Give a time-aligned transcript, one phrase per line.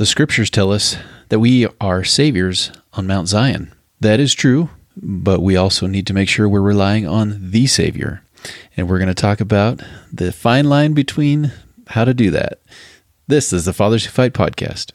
[0.00, 0.96] The scriptures tell us
[1.28, 3.74] that we are saviors on Mount Zion.
[4.00, 8.22] That is true, but we also need to make sure we're relying on the Savior.
[8.78, 11.52] And we're going to talk about the fine line between
[11.88, 12.60] how to do that.
[13.26, 14.92] This is the Fathers Who Fight podcast.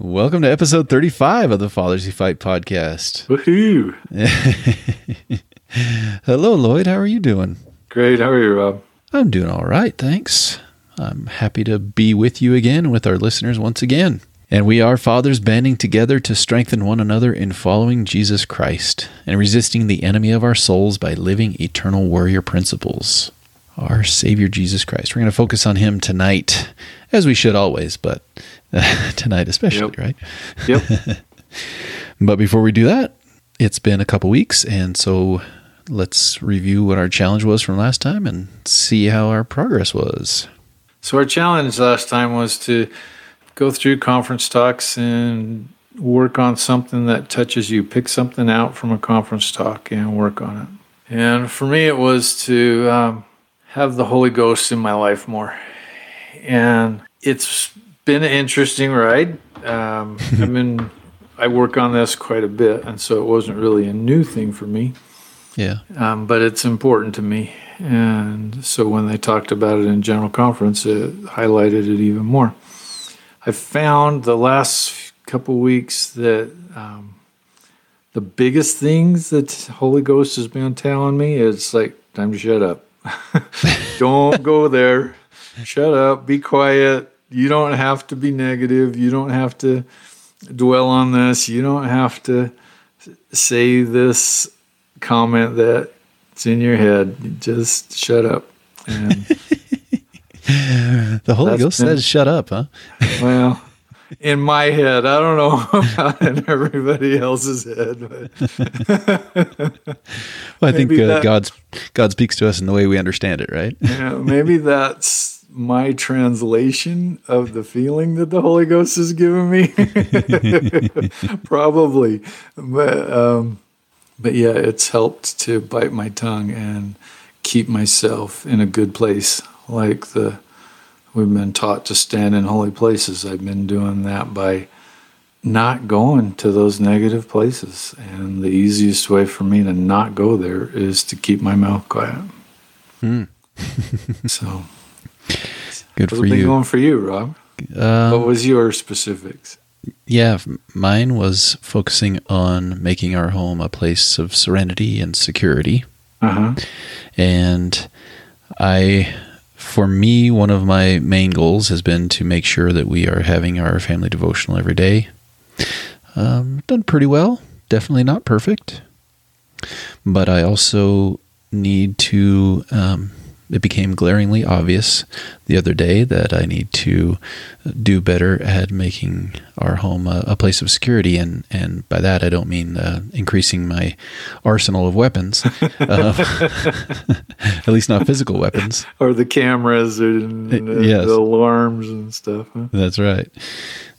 [0.00, 3.26] Welcome to episode 35 of the Fathers Who Fight podcast.
[3.26, 3.96] Woohoo!
[6.24, 6.86] Hello, Lloyd.
[6.86, 7.56] How are you doing?
[7.88, 8.20] Great.
[8.20, 8.84] How are you, Rob?
[9.12, 10.60] I'm doing all right, thanks.
[10.96, 14.20] I'm happy to be with you again, with our listeners once again.
[14.52, 19.36] And we are fathers banding together to strengthen one another in following Jesus Christ and
[19.36, 23.32] resisting the enemy of our souls by living eternal warrior principles.
[23.76, 25.16] Our Savior Jesus Christ.
[25.16, 26.68] We're going to focus on Him tonight,
[27.10, 28.22] as we should always, but
[29.16, 29.98] tonight especially, Yep.
[29.98, 30.16] right?
[30.66, 31.18] Yep.
[32.20, 33.14] But before we do that,
[33.60, 35.40] it's been a couple weeks, and so
[35.88, 40.48] let's review what our challenge was from last time and see how our progress was.
[41.00, 42.88] so our challenge last time was to
[43.54, 47.82] go through conference talks and work on something that touches you.
[47.84, 50.56] Pick something out from a conference talk and work on
[51.08, 51.14] it.
[51.14, 53.24] And for me, it was to um,
[53.68, 55.56] have the Holy Ghost in my life more.
[56.42, 57.72] And it's
[58.08, 59.36] been an interesting ride.
[59.66, 60.90] Um, I've been
[61.36, 64.50] I work on this quite a bit, and so it wasn't really a new thing
[64.50, 64.94] for me.
[65.56, 65.80] Yeah.
[65.96, 67.52] um, but it's important to me.
[67.78, 72.54] And so when they talked about it in general conference, it highlighted it even more.
[73.44, 77.16] I found the last couple weeks that um,
[78.14, 82.62] the biggest things that Holy Ghost has been telling me is like, time to shut
[82.62, 82.86] up.
[83.98, 85.14] don't go there.
[85.64, 86.24] Shut up.
[86.24, 87.12] Be quiet.
[87.30, 88.96] You don't have to be negative.
[88.96, 89.84] You don't have to
[90.54, 91.48] dwell on this.
[91.48, 92.50] You don't have to
[93.32, 94.50] say this
[95.00, 97.40] comment that's in your head.
[97.40, 98.44] Just shut up.
[98.86, 99.26] And
[101.24, 102.64] The Holy Ghost been- says, shut up, huh?
[103.20, 103.60] well,
[104.20, 108.30] in my head, I don't know about in everybody else's head, but
[110.60, 111.52] Well, I think uh, that- God's,
[111.92, 113.76] God speaks to us in the way we understand it, right?
[113.80, 119.74] yeah, maybe that's my translation of the feeling that the Holy Ghost has given me.
[121.44, 122.22] Probably,
[122.56, 123.58] but um,
[124.20, 126.94] but yeah, it's helped to bite my tongue and
[127.42, 130.38] keep myself in a good place, like the
[131.12, 133.26] we've been taught to stand in holy places.
[133.26, 134.68] I've been doing that by
[135.42, 140.36] not going to those negative places, and the easiest way for me to not go
[140.36, 142.22] there is to keep my mouth quiet.
[143.00, 143.24] Hmm.
[144.26, 144.62] so.
[145.98, 146.46] Good for been you.
[146.46, 147.34] going for you, Rob?
[147.74, 149.58] Um, what was your specifics?
[150.06, 150.38] Yeah,
[150.72, 155.84] mine was focusing on making our home a place of serenity and security.
[156.22, 156.54] Uh huh.
[157.16, 157.88] And
[158.60, 159.12] I,
[159.56, 163.22] for me, one of my main goals has been to make sure that we are
[163.22, 165.08] having our family devotional every day.
[166.14, 167.42] Um, done pretty well.
[167.68, 168.82] Definitely not perfect.
[170.06, 171.18] But I also
[171.50, 172.64] need to.
[172.70, 173.10] Um,
[173.50, 175.04] it became glaringly obvious
[175.46, 177.16] the other day that I need to
[177.82, 182.22] do better at making our home a, a place of security, and and by that
[182.22, 183.96] I don't mean uh, increasing my
[184.44, 185.44] arsenal of weapons,
[185.80, 186.14] uh,
[187.40, 188.86] at least not physical weapons.
[189.00, 191.06] Or the cameras and Uh, the, yes.
[191.06, 192.46] the alarms and stuff.
[192.54, 192.68] Huh?
[192.72, 193.28] That's right.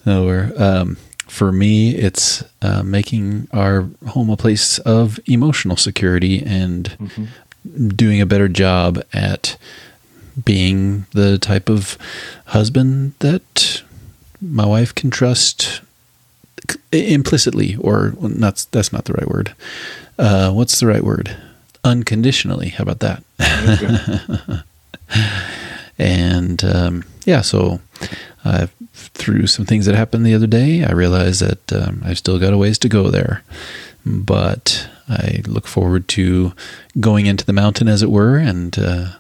[0.06, 6.42] No, we're, um, for me, it's uh, making our home a place of emotional security
[6.44, 6.96] and
[7.96, 9.58] doing a better job at
[10.44, 11.98] being the type of
[12.48, 13.84] husband that
[14.42, 15.82] my wife can trust
[16.92, 18.66] implicitly, or not.
[18.72, 19.54] That's not the right word.
[20.18, 21.36] Uh, what's the right word?
[21.84, 22.70] Unconditionally.
[22.70, 23.24] How about that?
[25.98, 27.80] and um, yeah, so
[28.94, 32.54] through some things that happened the other day, I realized that um, I've still got
[32.54, 33.44] a ways to go there.
[34.06, 36.54] But I look forward to
[37.00, 39.14] going into the mountain, as it were, and uh,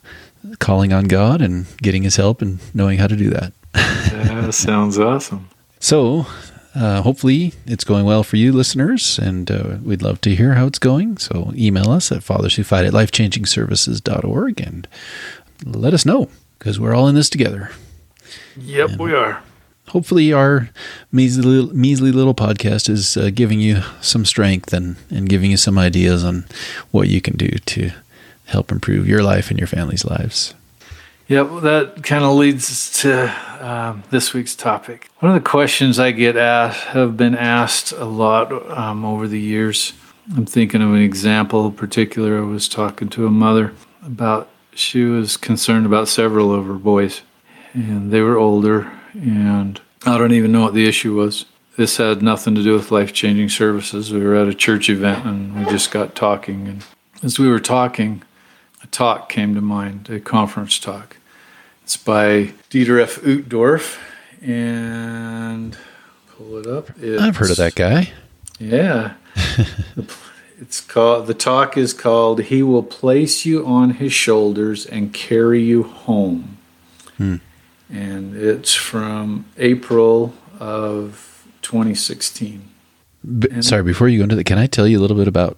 [0.59, 3.53] calling on God and getting His help and knowing how to do that.
[3.73, 5.49] That sounds awesome.
[5.79, 6.25] So,
[6.75, 10.67] uh, hopefully, it's going well for you, listeners, and uh, we'd love to hear how
[10.67, 11.17] it's going.
[11.17, 14.87] So, email us at fatherswhofight at lifechangingservices.org and
[15.65, 17.71] let us know because we're all in this together.
[18.57, 19.41] Yep, we are.
[19.89, 20.69] Hopefully, our
[21.11, 25.57] measly little, measly little podcast is uh, giving you some strength and, and giving you
[25.57, 26.45] some ideas on
[26.91, 27.91] what you can do to
[28.45, 30.53] help improve your life and your family's lives.
[31.27, 35.09] Yep, that kind of leads to um, this week's topic.
[35.19, 39.39] One of the questions I get asked, have been asked a lot um, over the
[39.39, 39.93] years.
[40.35, 42.39] I'm thinking of an example in particular.
[42.39, 47.21] I was talking to a mother about she was concerned about several of her boys,
[47.73, 51.45] and they were older, and I don't even know what the issue was.
[51.77, 54.11] This had nothing to do with life changing services.
[54.11, 56.67] We were at a church event and we just got talking.
[56.67, 56.85] And
[57.23, 58.23] as we were talking,
[58.83, 61.17] a talk came to mind, a conference talk.
[61.83, 63.15] It's by Dieter F.
[63.21, 63.97] Uchtdorf,
[64.41, 65.77] and
[66.29, 66.91] pull it up.
[66.99, 68.11] It's, I've heard of that guy.
[68.59, 69.13] Yeah.
[70.59, 75.63] it's called the talk is called He Will Place You on His Shoulders and Carry
[75.63, 76.57] You Home.
[77.17, 77.37] Hmm.
[77.91, 82.61] And it's from April of 2016.
[83.39, 85.57] B- sorry, before you go into that, can I tell you a little bit about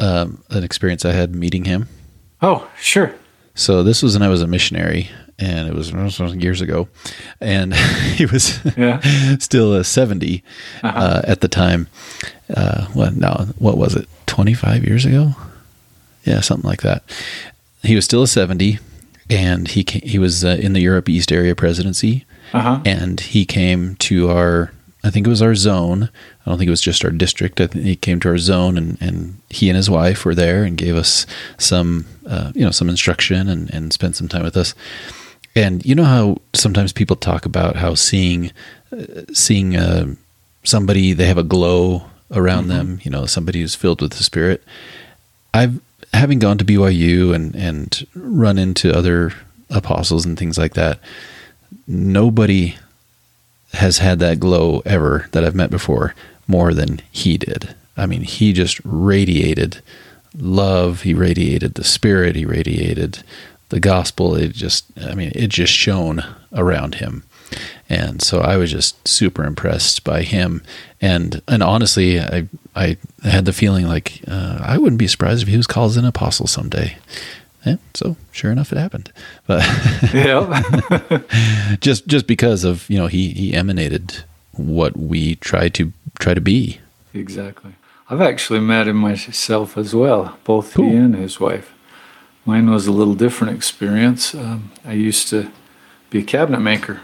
[0.00, 1.88] um, an experience I had meeting him?
[2.42, 3.14] Oh, sure.
[3.54, 5.90] So this was when I was a missionary, and it was,
[6.34, 6.88] years ago,
[7.40, 7.74] and
[8.14, 9.00] he was Yeah.
[9.38, 10.42] still a 70
[10.82, 10.98] Uh-huh.
[10.98, 11.88] uh, at the time.
[12.54, 13.46] Uh, what now?
[13.58, 14.08] What was it?
[14.26, 15.32] Twenty five years ago?
[16.24, 17.02] Yeah, something like that.
[17.82, 18.78] He was still a seventy,
[19.30, 22.80] and he ca he was uh, in the Europe East Area Presidency, Uh huh.
[22.84, 24.72] and he came to our.
[25.04, 26.10] I think it was our zone.
[26.44, 27.60] I don't think it was just our district.
[27.60, 30.64] I think he came to our zone, and, and he and his wife were there
[30.64, 31.24] and gave us
[31.56, 34.74] some, uh, you know, some instruction and, and spent some time with us.
[35.54, 38.50] And you know how sometimes people talk about how seeing,
[38.92, 40.14] uh, seeing uh,
[40.64, 42.02] somebody they have a glow
[42.32, 42.98] around them.
[43.04, 44.64] You know, somebody who's filled with the Spirit.
[45.54, 45.80] I've
[46.12, 49.32] having gone to BYU and and run into other
[49.70, 50.98] apostles and things like that.
[51.86, 52.76] Nobody
[53.74, 56.14] has had that glow ever that I've met before
[56.46, 57.74] more than he did.
[57.96, 59.82] I mean, he just radiated
[60.36, 63.22] love, he radiated the spirit, he radiated
[63.68, 64.34] the gospel.
[64.34, 67.24] It just I mean, it just shone around him.
[67.90, 70.62] And so I was just super impressed by him.
[71.00, 72.46] And and honestly, I
[72.76, 76.04] I had the feeling like uh, I wouldn't be surprised if he was called an
[76.04, 76.96] apostle someday.
[77.66, 79.10] Yeah, so sure enough, it happened.
[79.46, 79.62] But
[80.14, 80.62] Yeah.
[81.80, 86.40] just just because of you know he he emanated what we try to try to
[86.40, 86.80] be.
[87.14, 87.72] exactly.
[88.10, 90.88] I've actually met him myself as well, both Cool.
[90.90, 91.72] he and his wife.
[92.46, 94.34] Mine was a little different experience.
[94.34, 95.50] Um, I used to
[96.10, 97.00] be a cabinet maker.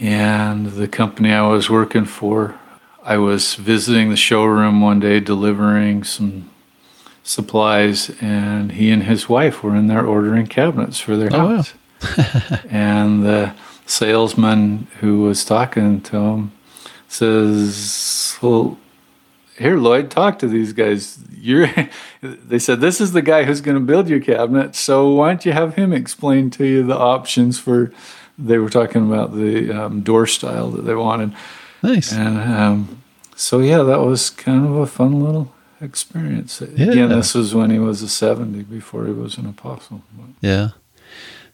[0.00, 2.58] And the company I was working for,
[3.02, 6.50] I was visiting the showroom one day delivering some
[7.22, 11.56] supplies, and he and his wife were in there ordering cabinets for their Oh, wow.
[11.56, 11.74] house.
[12.70, 13.54] and the
[13.86, 16.52] salesman who was talking to him
[17.08, 18.78] says, Well,
[19.58, 21.18] here, Lloyd, talk to these guys.
[21.36, 21.68] You're,
[22.22, 24.74] they said, this is the guy who's going to build your cabinet.
[24.76, 27.92] So why don't you have him explain to you the options for,
[28.38, 31.34] they were talking about the um, door style that they wanted.
[31.82, 32.12] Nice.
[32.12, 33.02] And um,
[33.36, 36.60] so, yeah, that was kind of a fun little experience.
[36.74, 36.90] Yeah.
[36.90, 40.02] Again, this was when he was a 70 before he was an apostle.
[40.40, 40.70] Yeah.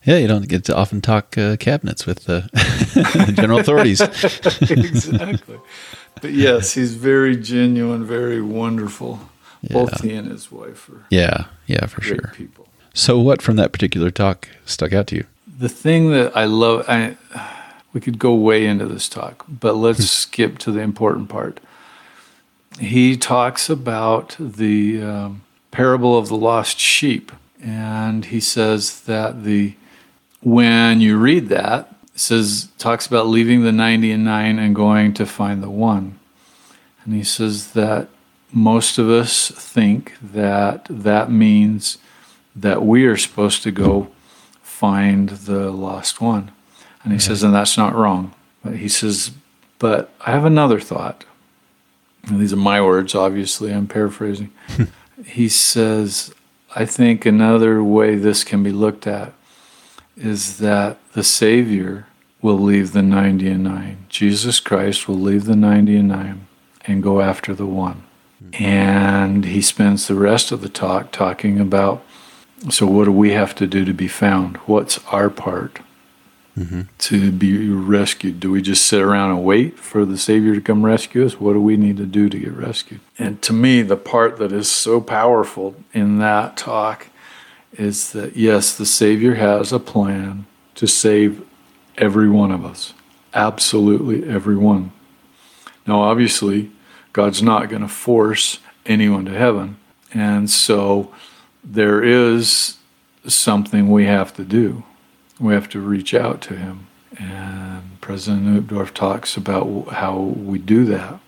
[0.05, 4.01] Yeah, you don't get to often talk uh, cabinets with uh, the general authorities.
[4.71, 5.59] exactly.
[6.21, 9.21] But yes, he's very genuine, very wonderful.
[9.71, 12.33] Both he and his wife are Yeah, yeah, for sure.
[12.35, 12.69] people.
[12.93, 15.25] So, what from that particular talk stuck out to you?
[15.57, 17.17] The thing that I love, I,
[17.93, 21.61] we could go way into this talk, but let's skip to the important part.
[22.81, 27.31] He talks about the um, parable of the lost sheep,
[27.63, 29.77] and he says that the
[30.43, 35.15] when you read that, it says talks about leaving the ninety and nine and going
[35.15, 36.19] to find the one,
[37.05, 38.09] and he says that
[38.51, 41.99] most of us think that that means
[42.57, 44.09] that we are supposed to go
[44.75, 46.51] find the lost one.
[47.05, 48.35] And he says, and that's not wrong.
[48.65, 49.31] But he says,
[49.79, 51.25] but I have another thought.
[52.27, 54.51] And these are my words, obviously, I'm paraphrasing.
[55.25, 56.35] he says,
[56.75, 59.33] I think another way this can be looked at
[60.17, 62.07] is that the Savior
[62.43, 64.07] will leave the 90 and 9.
[64.09, 66.47] Jesus Christ will leave the 90 and 9
[66.87, 68.03] and go after the one.
[68.41, 68.65] Hmm.
[68.65, 72.05] And he spends the rest of the talk talking about
[72.71, 74.57] so, what do we have to do to be found?
[74.59, 75.81] What's our part
[76.57, 76.83] mm-hmm.
[76.99, 78.41] to be rescued?
[78.41, 81.39] Do we just sit around and wait for the Savior to come rescue us?
[81.41, 83.01] What do we need to do to get rescued?
[83.19, 87.09] And to me, the part that is so powerful in that talk
[87.73, 91.45] is that yes, the Savior has a plan to save
[91.99, 92.95] every one of us,
[93.33, 94.93] absolutely every one.
[95.87, 96.71] Now, obviously,
[97.13, 99.77] God's not going to force anyone to heaven.
[100.13, 101.13] And so
[101.65, 102.77] there is
[103.27, 104.85] something we have to do.
[105.41, 106.87] we have to reach out to him.
[107.19, 111.19] And President Uchtdorf talks about how we do that.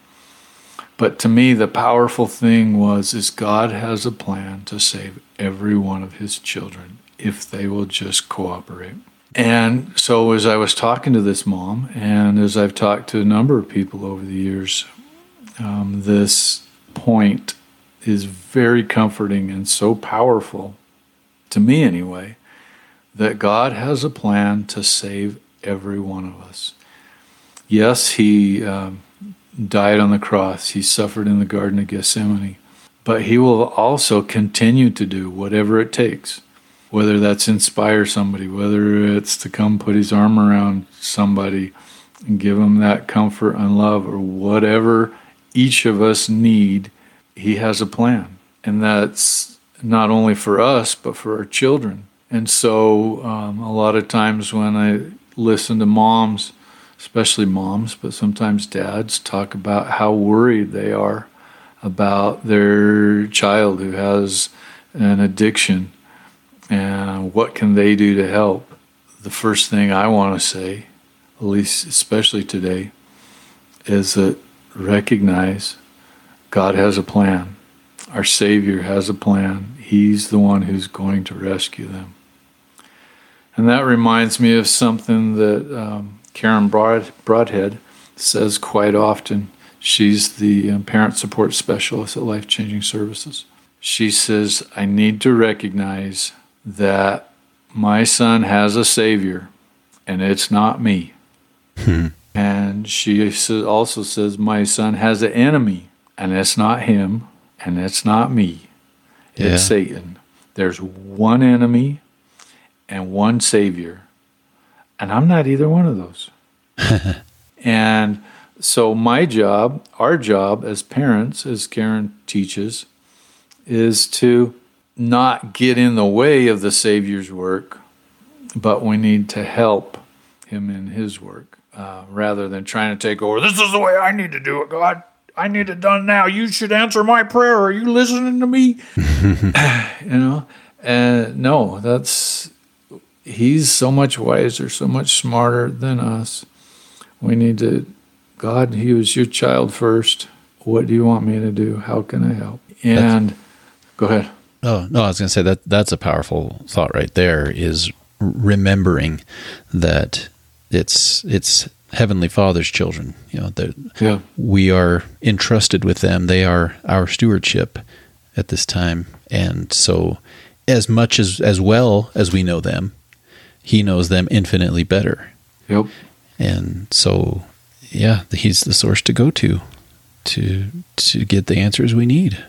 [0.97, 5.76] But to me, the powerful thing was is God has a plan to save every
[5.76, 8.95] one of his children if they will just cooperate.
[9.35, 13.25] And so as I was talking to this mom, and as I've talked to a
[13.25, 14.87] number of people over the years,
[15.59, 17.55] um, this point
[18.09, 20.75] is very comforting and so powerful,
[21.51, 22.37] to me anyway,
[23.15, 26.75] that God has a plan to save every one of us.
[27.69, 29.03] Yes, He um,
[29.69, 32.57] died on the cross, He suffered in the Garden of Gethsemane,
[33.05, 36.43] but He will also continue to do whatever it takes.
[36.91, 41.73] Whether that's inspire somebody, whether it's to come put his arm around somebody
[42.25, 45.13] and give them that comfort and love, or whatever
[45.53, 46.93] each of us need,
[47.37, 48.38] he has a plan.
[48.64, 52.09] And that's not only for us, but for our children.
[52.31, 56.52] And so, um, a lot of times when I listen to moms,
[56.99, 61.28] especially moms, but sometimes dads, talk about how worried they are
[61.83, 64.49] about their child who has
[64.95, 65.93] an addiction
[66.69, 68.75] and what can they do to help.
[69.23, 70.87] The first thing I want to say,
[71.38, 72.90] at least especially today,
[73.85, 74.38] is that
[74.75, 75.76] recognize
[76.50, 77.57] God has a plan.
[78.11, 79.76] Our Savior has a plan.
[79.81, 82.15] He's the one who's going to rescue them.
[83.57, 87.79] And that reminds me of something that um, Karen Broad, Broadhead
[88.15, 89.50] says quite often.
[89.79, 93.45] She's the um, parent support specialist at Life Changing Services.
[93.81, 96.33] She says, I need to recognize
[96.65, 97.31] that
[97.73, 99.49] my son has a Savior,
[100.07, 101.15] and it's not me.
[101.79, 102.09] Hmm.
[102.35, 103.33] And she
[103.65, 105.88] also says, My son has an enemy,
[106.19, 107.29] and it's not him,
[107.65, 108.69] and it's not me.
[109.35, 109.57] It's Yeah.
[109.57, 110.19] Satan.
[110.55, 112.01] There's one enemy
[112.89, 114.03] and one Savior.
[114.99, 116.31] And I'm not either one of those.
[117.63, 118.23] and
[118.59, 122.87] so, my job, our job as parents, as Karen teaches,
[123.67, 124.55] is to
[124.97, 127.79] not get in the way of the Savior's work,
[128.55, 129.99] but we need to help
[130.47, 133.41] him in his work uh, rather than trying to take over.
[133.41, 135.03] This is the way I need to do it, God.
[135.37, 136.26] I need it done now.
[136.26, 137.57] You should answer my prayer.
[137.57, 138.81] Are you listening to me?
[138.97, 140.47] you know,
[140.83, 142.50] no, that's
[143.25, 146.47] he's so much wiser, so much smarter than us.
[147.21, 147.87] We need to,
[148.38, 150.28] God, he was your child first.
[150.61, 151.76] What do you want me to do?
[151.76, 152.61] How can I help?
[152.83, 153.35] And
[153.97, 154.31] go ahead.
[154.62, 157.50] Oh no, I was going to say that that's a powerful thought right there.
[157.50, 157.90] Is
[158.21, 159.21] remembering
[159.73, 160.28] that
[160.71, 163.15] it's it's Heavenly Father's children.
[163.31, 164.19] You know that Yeah.
[164.37, 166.26] we are entrusted with them.
[166.26, 167.79] They are our stewardship
[168.37, 170.19] at this time, and so
[170.69, 172.93] as much as as well as we know them,
[173.62, 175.33] He knows them infinitely better.
[175.69, 175.87] Yep.
[176.38, 177.43] And so,
[177.91, 179.61] yeah, He's the source to go to
[180.25, 180.65] to
[180.97, 182.45] to get the answers we need.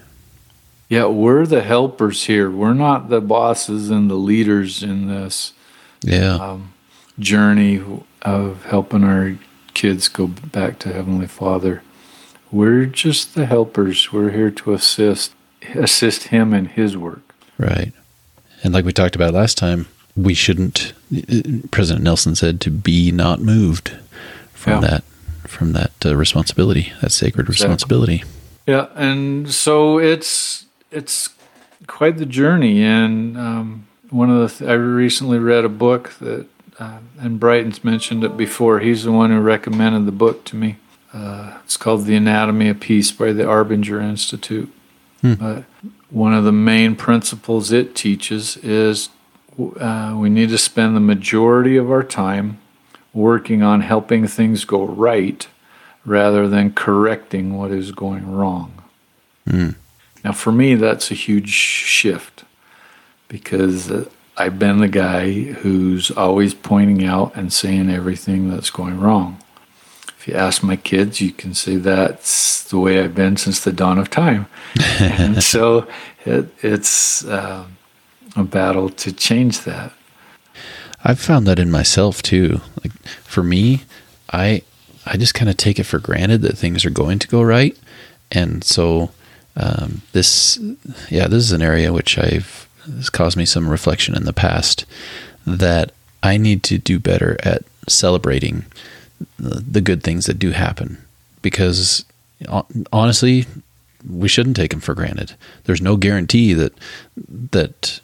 [0.90, 2.50] Yeah, we're the helpers here.
[2.52, 5.54] We're not the bosses and the leaders in this
[6.02, 6.74] Yeah, um,
[7.20, 7.82] journey
[8.28, 9.38] of helping our
[9.74, 11.82] kids go back to Heavenly Father.
[12.52, 14.12] We're just the helpers.
[14.12, 15.34] We're here to assist
[15.76, 17.34] assist him in his work.
[17.58, 17.92] Right.
[18.64, 20.94] And like we talked about last time, we shouldn't
[21.72, 23.94] President Nelson said to be not moved
[24.54, 24.90] from Yeah.
[24.90, 25.04] that
[25.44, 27.66] from that uh, responsibility, that sacred Exactly.
[27.66, 28.24] responsibility.
[28.68, 31.30] Yeah, and so it's it's
[31.88, 32.84] quite the journey.
[32.84, 36.46] And um, one of the th- I recently read a book that
[36.80, 38.80] uh, and Brighton's mentioned it before.
[38.80, 40.78] He's the one who recommended the book to me.
[41.14, 44.72] Uh, it's called The Anatomy of Peace by the Arbinger Institute.
[45.22, 45.34] Hmm.
[45.34, 45.64] But
[46.10, 49.10] one of the main principles it teaches is
[49.80, 52.60] uh, we need to spend the majority of our time
[53.14, 55.48] working on helping things go right
[56.06, 58.84] rather than correcting what is going wrong.
[59.48, 59.72] Hmm.
[60.24, 62.44] Now, for me, that's a huge shift
[63.28, 69.00] because uh, I've been the guy who's always pointing out and saying everything that's going
[69.00, 69.40] wrong.
[70.20, 73.72] If you ask my kids, you can say that's the way I've been since the
[73.74, 74.46] dawn of time.
[75.00, 75.88] and so
[76.24, 77.66] it, it's uh,
[78.36, 79.92] a battle to change that.
[81.04, 82.62] I've found that in myself too.
[82.84, 83.84] Like for me,
[84.32, 84.62] I
[85.06, 87.78] I just kind of take it for granted that things are going to go right,
[88.32, 89.12] and so
[89.56, 90.60] um, this
[91.10, 94.86] yeah this is an area which I've has caused me some reflection in the past
[95.46, 95.92] that
[96.24, 98.66] I need to do better at celebrating
[99.40, 100.98] the, the good things that do happen
[101.42, 102.06] because
[102.92, 103.46] honestly
[104.10, 105.34] we shouldn't take them for granted.
[105.64, 106.74] There's no guarantee that
[107.52, 108.00] that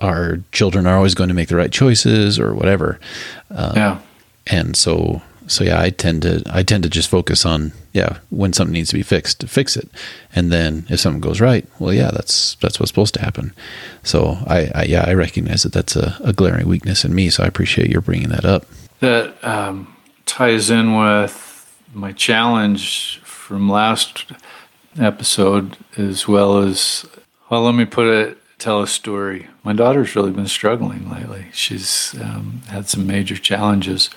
[0.00, 2.98] our children are always going to make the right choices or whatever.
[3.50, 4.00] Um, yeah.
[4.46, 8.52] And so, so yeah, I tend to, I tend to just focus on, yeah, when
[8.52, 9.88] something needs to be fixed, to fix it.
[10.34, 13.52] And then if something goes right, well, yeah, that's, that's what's supposed to happen.
[14.02, 17.30] So I, I yeah, I recognize that that's a, a glaring weakness in me.
[17.30, 18.66] So I appreciate your bringing that up.
[19.00, 19.96] That um,
[20.26, 24.32] ties in with my challenge from last
[24.98, 27.06] episode, as well as,
[27.50, 29.48] well, let me put it, tell a story.
[29.64, 31.46] My daughter's really been struggling lately.
[31.52, 34.08] She's um, had some major challenges,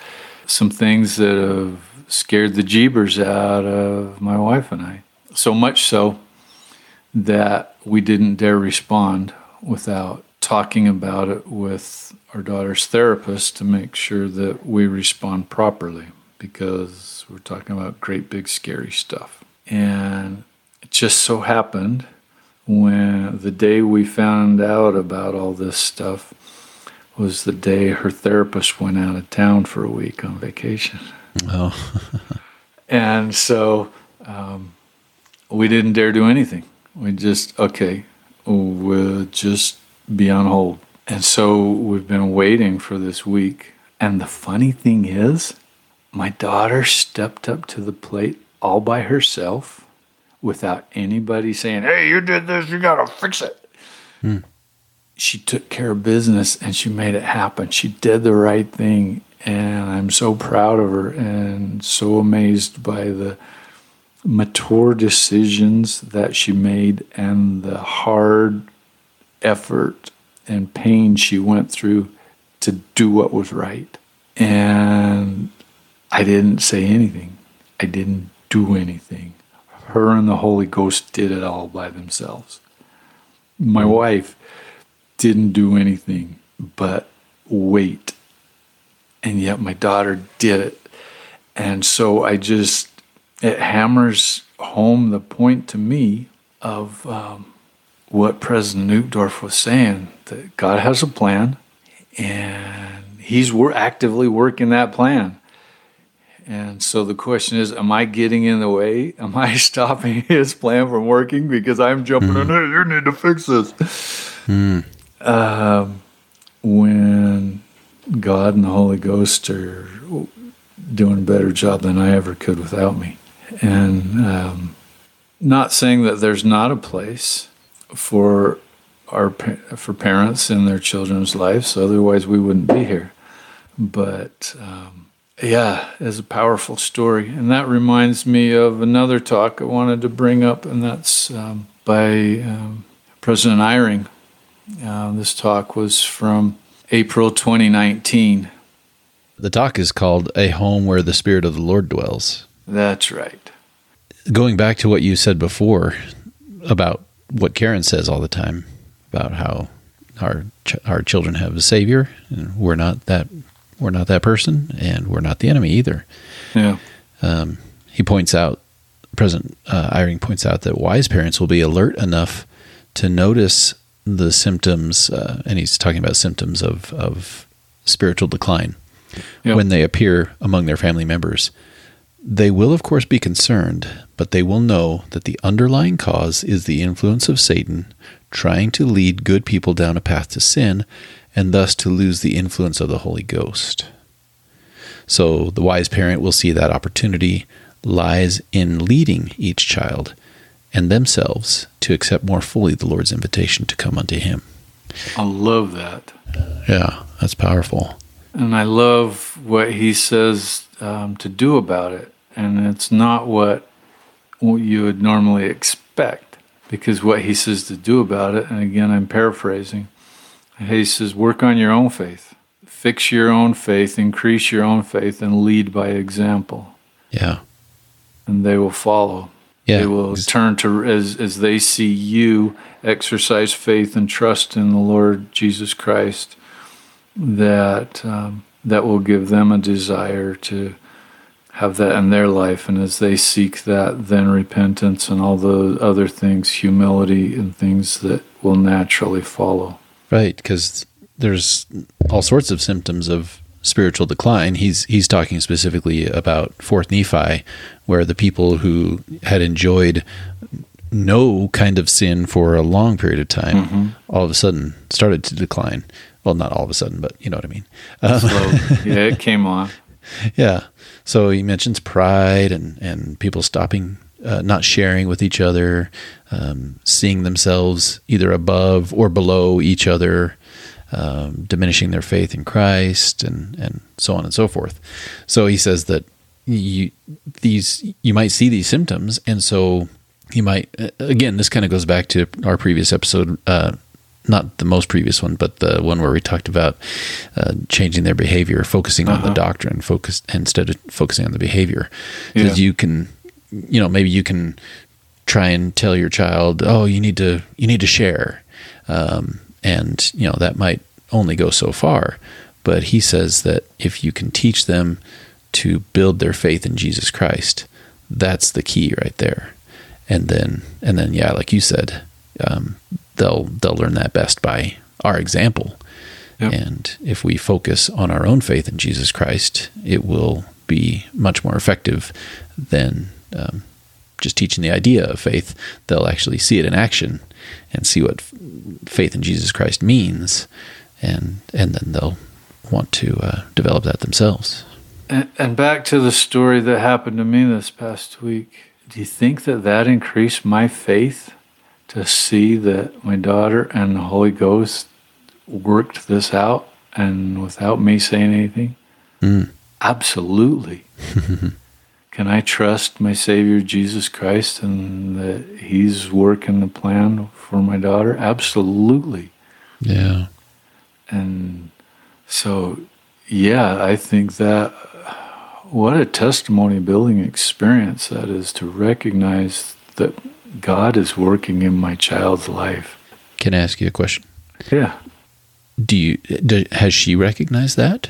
[0.46, 5.02] some things that have scared the jeebers out of my wife and I.
[5.34, 6.18] So much so
[7.14, 13.96] that we didn't dare respond without talking about it with our daughter's therapist to make
[13.96, 16.06] sure that we respond properly
[16.38, 19.42] because we're talking about great big scary stuff.
[19.66, 20.44] And
[20.82, 22.06] it just so happened
[22.66, 26.34] when the day we found out about all this stuff
[27.16, 31.00] was the day her therapist went out of town for a week on vacation.
[31.48, 31.74] Oh,
[32.88, 33.92] And so
[34.24, 34.74] um,
[35.50, 36.64] we didn't dare do anything.
[36.94, 38.04] We just, okay,
[38.44, 39.78] we'll just
[40.14, 40.78] be on hold.
[41.06, 43.72] And so we've been waiting for this week.
[44.00, 45.54] And the funny thing is,
[46.12, 49.84] my daughter stepped up to the plate all by herself
[50.40, 53.68] without anybody saying, hey, you did this, you got to fix it.
[55.16, 57.70] She took care of business and she made it happen.
[57.70, 59.22] She did the right thing.
[59.44, 63.38] And I'm so proud of her and so amazed by the
[64.24, 68.62] mature decisions that she made and the hard
[69.42, 70.10] effort
[70.48, 72.10] and pain she went through
[72.60, 73.96] to do what was right.
[74.36, 75.50] And
[76.10, 77.38] I didn't say anything.
[77.80, 79.34] I didn't do anything.
[79.86, 82.60] Her and the Holy Ghost did it all by themselves.
[83.58, 84.36] My wife
[85.16, 86.38] didn't do anything
[86.76, 87.08] but
[87.48, 88.12] wait.
[89.22, 90.88] And yet my daughter did it.
[91.54, 92.88] And so I just,
[93.42, 96.28] it hammers home the point to me
[96.62, 97.52] of um,
[98.08, 101.56] what President Uchtdorf was saying that God has a plan
[102.18, 105.40] and he's actively working that plan.
[106.46, 109.14] And so the question is, am I getting in the way?
[109.18, 112.46] Am I stopping his plan from working because I'm jumping in?
[112.46, 113.74] Hey, you need to fix this.
[115.20, 116.02] Um,
[116.62, 117.62] when
[118.20, 119.88] God and the Holy Ghost are
[120.94, 123.18] doing a better job than I ever could without me.
[123.62, 124.76] And um,
[125.40, 127.48] not saying that there's not a place
[127.94, 128.58] for
[129.08, 133.12] our for parents in their children's lives, otherwise we wouldn't be here.
[133.78, 135.06] But um,
[135.42, 140.08] yeah, it's a powerful story, and that reminds me of another talk I wanted to
[140.08, 142.84] bring up, and that's um, by um,
[143.20, 144.08] President Eyring.
[144.82, 146.58] Uh, this talk was from
[146.90, 148.50] April 2019.
[149.38, 153.50] the talk is called "A Home Where the Spirit of the Lord Dwells." That's right.
[154.32, 155.94] Going back to what you said before
[156.68, 158.64] about what Karen says all the time
[159.12, 159.68] about how
[160.20, 163.28] our ch- our children have a savior, and we're not that
[163.78, 166.06] we're not that person, and we're not the enemy either.
[166.54, 166.78] Yeah.
[167.22, 167.58] Um,
[167.92, 168.60] he points out,
[169.16, 172.46] President uh, Eyring points out that wise parents will be alert enough
[172.94, 173.74] to notice
[174.06, 177.46] the symptoms, uh, and he's talking about symptoms of, of
[177.84, 178.76] spiritual decline
[179.44, 179.56] Yep.
[179.56, 181.50] when they appear among their family members.
[182.22, 186.64] They will, of course, be concerned, but they will know that the underlying cause is
[186.64, 187.94] the influence of Satan
[188.30, 190.84] trying to lead good people down a path to sin
[191.34, 193.86] and thus to lose the influence of the Holy Ghost.
[195.06, 197.46] So the wise parent will see that opportunity
[197.84, 200.14] lies in leading each child
[200.76, 204.42] and themselves to accept more fully the Lord's invitation to come unto Him.
[205.16, 206.12] I love that.
[206.68, 207.98] Yeah, that's powerful.
[208.34, 212.12] And I love what he says um, to do about it.
[212.34, 213.68] And it's not what,
[214.40, 216.36] what you would normally expect.
[216.68, 219.88] Because what he says to do about it, and again, I'm paraphrasing,
[220.58, 222.34] he says, work on your own faith,
[222.66, 226.74] fix your own faith, increase your own faith, and lead by example.
[227.10, 227.38] Yeah.
[228.26, 229.30] And they will follow.
[229.66, 229.80] Yeah.
[229.80, 234.78] They will turn to as as they see you exercise faith and trust in the
[234.78, 236.36] Lord Jesus Christ.
[237.16, 240.74] That um, that will give them a desire to
[241.52, 245.80] have that in their life, and as they seek that, then repentance and all the
[245.80, 249.78] other things, humility and things that will naturally follow.
[250.10, 250.84] Right, because
[251.16, 251.66] there's
[252.10, 254.54] all sorts of symptoms of spiritual decline.
[254.54, 257.44] He's he's talking specifically about Fourth Nephi,
[257.86, 260.04] where the people who had enjoyed
[260.92, 263.86] no kind of sin for a long period of time, Mm-hmm.
[264.08, 265.84] all of a sudden started to decline.
[266.24, 267.66] Well, not all of a sudden, but you know what I mean.
[268.02, 268.20] Um,
[268.84, 269.68] yeah, it came on.
[270.36, 270.64] yeah.
[271.04, 275.90] So he mentions pride and, and people stopping, uh, not sharing with each other,
[276.32, 280.35] um, seeing themselves either above or below each other,
[280.92, 284.80] um, diminishing their faith in Christ, and, and so on and so forth.
[285.26, 286.04] So he says that
[286.46, 286.92] you
[287.42, 289.88] these you might see these symptoms, and so
[290.32, 291.36] you might uh, again.
[291.38, 293.38] This kind of goes back to our previous episode.
[293.46, 293.72] Uh,
[294.28, 296.76] not the most previous one, but the one where we talked about
[297.36, 299.34] uh, changing their behavior, focusing on the Uh-huh.
[299.34, 301.88] doctrine, focus instead of focusing on the behavior.
[302.34, 302.64] Because Yeah.
[302.64, 303.08] you can,
[303.52, 304.58] you know, maybe you can
[305.26, 308.42] try and tell your child, "Oh, you need to, you need to share,"
[308.88, 310.80] um, and you know that might
[311.12, 312.18] only go so far.
[312.62, 314.98] But he says that if you can teach them
[315.52, 317.66] to build their faith in Jesus Christ,
[318.08, 319.54] that's the key right there.
[320.08, 322.02] And then, and then, yeah, like you said,
[322.46, 322.76] um,
[323.16, 325.76] they'll they'll learn that best by our example.
[326.38, 326.52] Yep.
[326.52, 331.42] And if we focus on our own faith in Jesus Christ, it will be much
[331.42, 332.12] more effective
[332.58, 333.64] than um,
[334.20, 335.54] just teaching the idea of faith.
[335.86, 337.20] They'll actually see it in action
[337.72, 338.20] and see what
[338.86, 340.48] faith in Jesus Christ means,
[341.02, 342.16] and and then they'll
[342.70, 344.64] want to uh, develop that themselves.
[345.08, 348.72] And, and back to the story that happened to me this past week.
[348.88, 351.32] Do you think that that increased my faith
[351.88, 354.88] to see that my daughter and the Holy Ghost
[355.46, 358.76] worked this out and without me saying anything?
[359.20, 359.50] Mm.
[359.80, 360.84] Absolutely.
[362.16, 367.76] Can I trust my Savior Jesus Christ and that He's working the plan for my
[367.76, 368.16] daughter?
[368.16, 369.32] Absolutely.
[369.80, 370.28] Yeah,
[371.10, 371.70] And
[372.26, 372.80] so,
[373.28, 374.70] yeah, I think that
[375.64, 380.14] what a testimony building experience that is to recognize that
[380.62, 382.96] God is working in my child's life.
[383.36, 384.24] can I ask you a question?
[384.72, 384.98] Yeah.
[385.84, 388.08] Do you do, has she recognized that,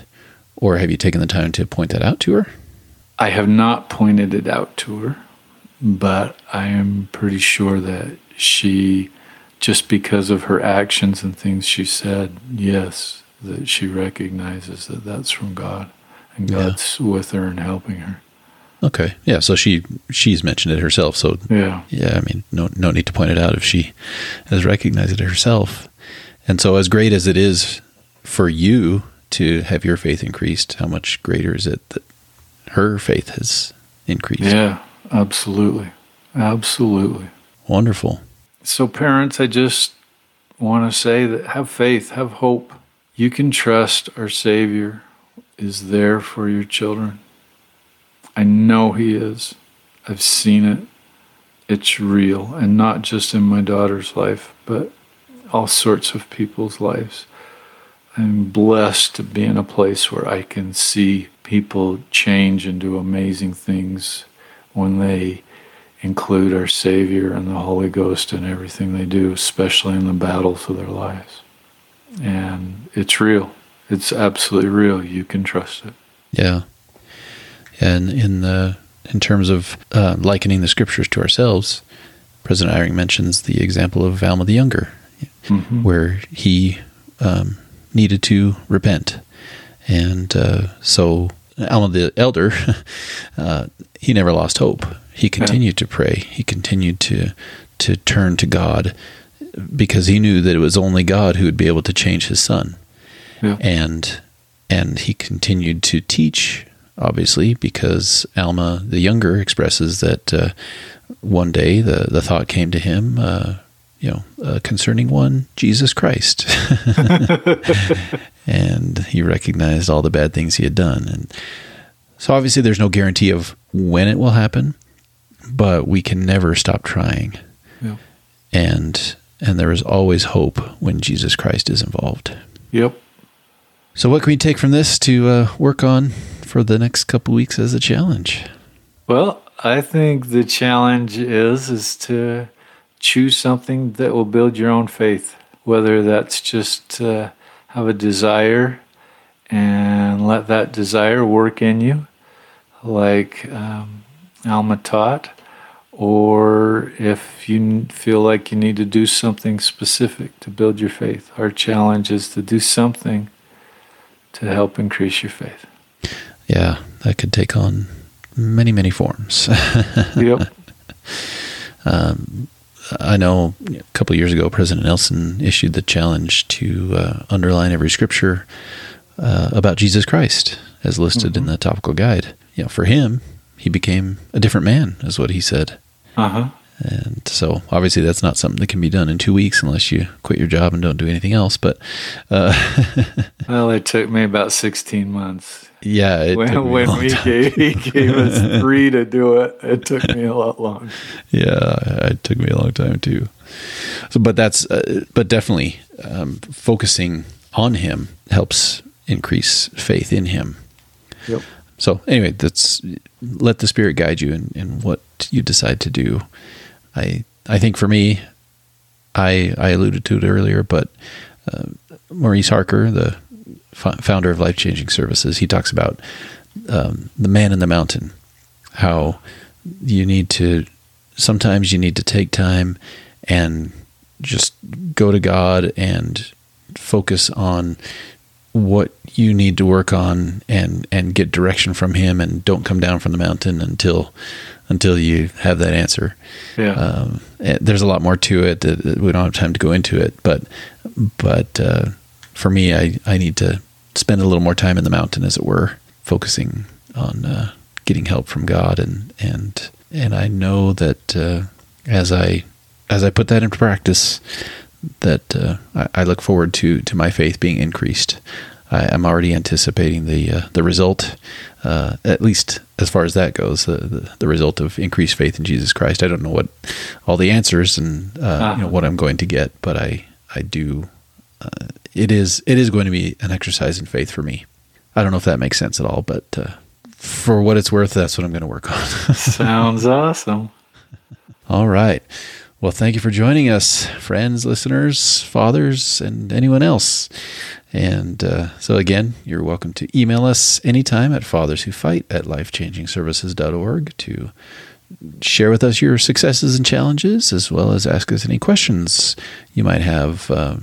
[0.54, 2.46] or have you taken the time to point that out to her?
[3.18, 5.16] I have not pointed it out to her,
[5.80, 9.10] but I am pretty sure that she,
[9.60, 15.30] just because of her actions and things she said, yes, that she recognizes that that's
[15.30, 15.90] from God
[16.36, 16.56] and Yeah.
[16.68, 18.20] God's with her and helping her.
[18.82, 19.40] Okay, yeah.
[19.40, 21.16] So she she's mentioned it herself.
[21.16, 21.82] So Yeah.
[21.88, 23.92] yeah, I mean, no no need to point it out if she
[24.46, 25.88] has recognized it herself.
[26.46, 27.80] And so, as great as it is
[28.22, 32.02] for you to have your faith increased, how much greater is it that
[32.68, 33.72] her faith has
[34.06, 34.42] increased?
[34.42, 35.90] Yeah, absolutely.
[36.34, 37.28] Absolutely.
[37.66, 38.20] Wonderful.
[38.62, 39.92] So, parents, I just
[40.58, 42.72] want to say that have faith, have hope.
[43.14, 45.02] You can trust our Savior
[45.56, 47.18] is there for your children.
[48.36, 49.54] I know He is.
[50.06, 50.86] I've seen it.
[51.68, 54.92] It's real, and not just in my daughter's life, but
[55.52, 57.26] all sorts of people's lives.
[58.16, 62.96] I'm blessed to be in a place where I can see people change and do
[62.98, 64.24] amazing things
[64.72, 65.42] when they
[66.00, 70.68] include our Savior and the Holy Ghost in everything they do, especially in the battles
[70.68, 71.42] of their lives.
[72.22, 73.50] And it's real.
[73.90, 75.04] It's absolutely real.
[75.04, 75.94] You can trust it.
[76.32, 76.62] Yeah.
[77.80, 78.76] And in the
[79.12, 81.82] in terms of uh, likening the scriptures to ourselves,
[82.42, 84.88] President Eyring mentions the example of Alma the Younger,
[85.46, 85.82] Mhm.
[85.84, 86.78] where he
[87.20, 87.56] um,
[87.96, 89.18] needed to repent,
[89.88, 92.52] and uh, so Alma the Elder,
[93.38, 93.66] uh,
[93.98, 94.84] he never lost hope.
[95.14, 96.24] He continued to pray.
[96.30, 97.32] He continued to
[97.78, 98.94] to turn to God
[99.74, 102.40] because he knew that it was only God who would be able to change his
[102.40, 102.76] son
[103.42, 103.56] Yeah.
[103.60, 104.20] and
[104.70, 106.66] and he continued to teach
[106.98, 110.48] obviously because alma the younger expresses that uh,
[111.20, 113.54] one day the, the thought came to him uh,
[114.00, 116.44] you know uh, concerning one jesus christ
[118.46, 121.32] and he recognized all the bad things he had done and
[122.18, 124.74] so obviously there's no guarantee of when it will happen
[125.50, 127.34] but we can never stop trying
[127.80, 127.96] Yeah.
[128.52, 132.36] and and there is always hope when jesus christ is involved
[132.72, 132.94] Yep.
[133.94, 136.10] so, what can we take from this to uh, work on
[136.42, 138.44] for the next couple weeks as a challenge?
[139.06, 142.48] Well, I think the challenge is is to
[142.98, 147.30] choose something that will build your own faith, whether that's just uh,
[147.68, 148.80] have a desire
[149.48, 152.06] and let that desire work in you,
[152.82, 154.04] like um,
[154.44, 155.30] Alma taught,
[155.92, 161.30] or if you feel like you need to do something specific to build your faith.
[161.38, 163.30] Our challenge is to do something
[164.32, 165.66] to help increase your faith.
[166.46, 167.86] Yeah, that could take on
[168.36, 169.48] many, many forms.
[170.16, 170.48] Yep.
[173.00, 177.72] I know a couple of years ago, President Nelson issued the challenge to uh, underline
[177.72, 178.46] every scripture
[179.18, 181.44] uh, about Jesus Christ as listed mm-hmm.
[181.44, 182.34] in the topical guide.
[182.54, 183.20] You know, for him,
[183.56, 185.78] he became a different man, is what he said.
[186.16, 186.48] Uh huh.
[186.78, 190.08] And so, obviously, that's not something that can be done in two weeks unless you
[190.22, 191.56] quit your job and don't do anything else.
[191.56, 191.78] But,
[192.30, 192.52] uh,
[193.48, 195.65] well, it took me about 16 months.
[195.82, 196.34] Yeah.
[196.34, 200.34] when when we gave, he gave us three to do it, it took me a
[200.34, 200.88] lot longer.
[201.30, 203.28] Yeah, it took me a long time too.
[204.10, 210.56] So, but that's, uh, but definitely um, focusing on him helps increase faith in him.
[211.28, 211.42] Yep.
[211.78, 212.80] So anyway, that's
[213.22, 216.22] let the spirit guide you in, in what you decide to do.
[216.94, 218.20] I I think for me,
[219.14, 220.88] I I alluded to it earlier, but
[221.52, 221.64] uh,
[222.10, 223.16] Maurice Harker, the
[223.76, 226.00] founder of Life Changing Services, he talks about
[226.68, 228.12] um, the man in the mountain,
[228.72, 229.18] how
[229.82, 230.64] you need to
[231.16, 232.78] sometimes you need to take time
[233.24, 233.72] and
[234.20, 234.54] just
[234.94, 236.32] go to God and
[236.76, 237.76] focus on
[238.52, 242.80] what you need to work on and and get direction from him and don't come
[242.80, 244.12] down from the mountain until
[244.68, 246.16] until you have that answer.
[246.56, 246.72] Yeah.
[246.72, 250.00] Um, there's a lot more to it that we don't have time to go into
[250.00, 250.44] it, but
[251.18, 251.90] but uh,
[252.32, 253.60] for me, I I need to
[253.96, 257.52] spend a little more time in the mountain, as it were, focusing on uh,
[257.84, 261.42] getting help from God and and and I know that uh,
[261.86, 262.44] as I
[262.90, 264.20] as I put that into practice,
[265.00, 268.20] that uh, I, I, look forward to to my faith being increased.
[268.70, 271.16] I, am already anticipating the uh, the result,
[271.64, 275.38] uh, at least as far as that goes, the, the, the result of increased faith
[275.38, 276.02] in Jesus Christ.
[276.02, 276.48] I don't know what
[277.06, 280.42] all the answers and uh, you know what I'm going to get, but I I
[280.42, 280.88] do.
[281.40, 284.44] Uh, it is it is going to be an exercise in faith for me.
[284.94, 286.52] I don't know if that makes sense at all, but uh,
[286.90, 288.86] for what it's worth, that's what I'm going to work on.
[289.14, 290.50] Sounds awesome.
[291.48, 292.02] All right.
[292.60, 297.10] Well, thank you for joining us, friends, listeners, fathers, and anyone else.
[297.72, 304.30] And uh, so, again, you're welcome to email us anytime at fatherswhofight at lifechangingservices.org to
[305.20, 309.14] share with us your successes and challenges, as well as ask us any questions
[309.52, 310.56] you might have uh,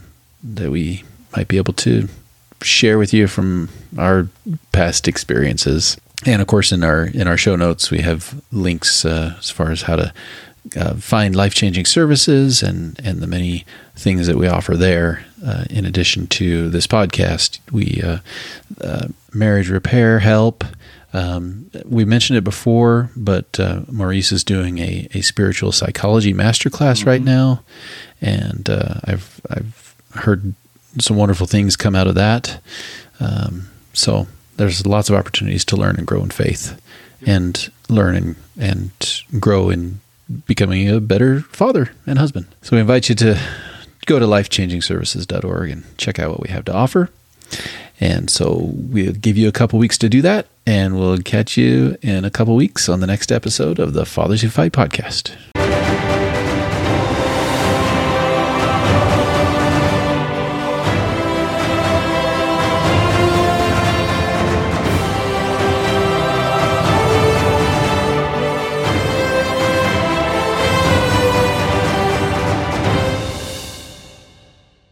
[0.44, 1.04] that we
[1.36, 2.08] might be able to
[2.62, 4.28] share with you from our
[4.72, 5.98] past experiences.
[6.26, 9.72] And of course, in our in our show notes, we have links uh, as far
[9.72, 10.14] as how to
[10.78, 13.66] uh, find life changing services and, and the many
[13.96, 15.26] things that we offer there.
[15.46, 18.20] Uh, in addition to this podcast, we uh,
[18.82, 20.64] uh marriage repair help.
[21.12, 27.00] Um, we mentioned it before, but uh, Maurice is doing a, a spiritual psychology masterclass
[27.00, 27.10] mm-hmm.
[27.10, 27.64] right now,
[28.22, 30.56] and uh, I've I've heard
[31.00, 32.62] some wonderful things come out of that.
[33.20, 34.28] Um, so
[34.58, 36.80] there's lots of opportunities to learn and grow in faith,
[37.26, 40.00] and learn and, and grow in
[40.46, 42.48] becoming a better father and husband.
[42.62, 43.40] So we invite you to
[44.06, 47.10] go to lifechangingservices.org and check out what we have to offer.
[48.00, 51.98] And so we'll give you a couple weeks to do that, and we'll catch you
[52.02, 55.36] in a couple weeks on the next episode of the Fathers Who Fight podcast.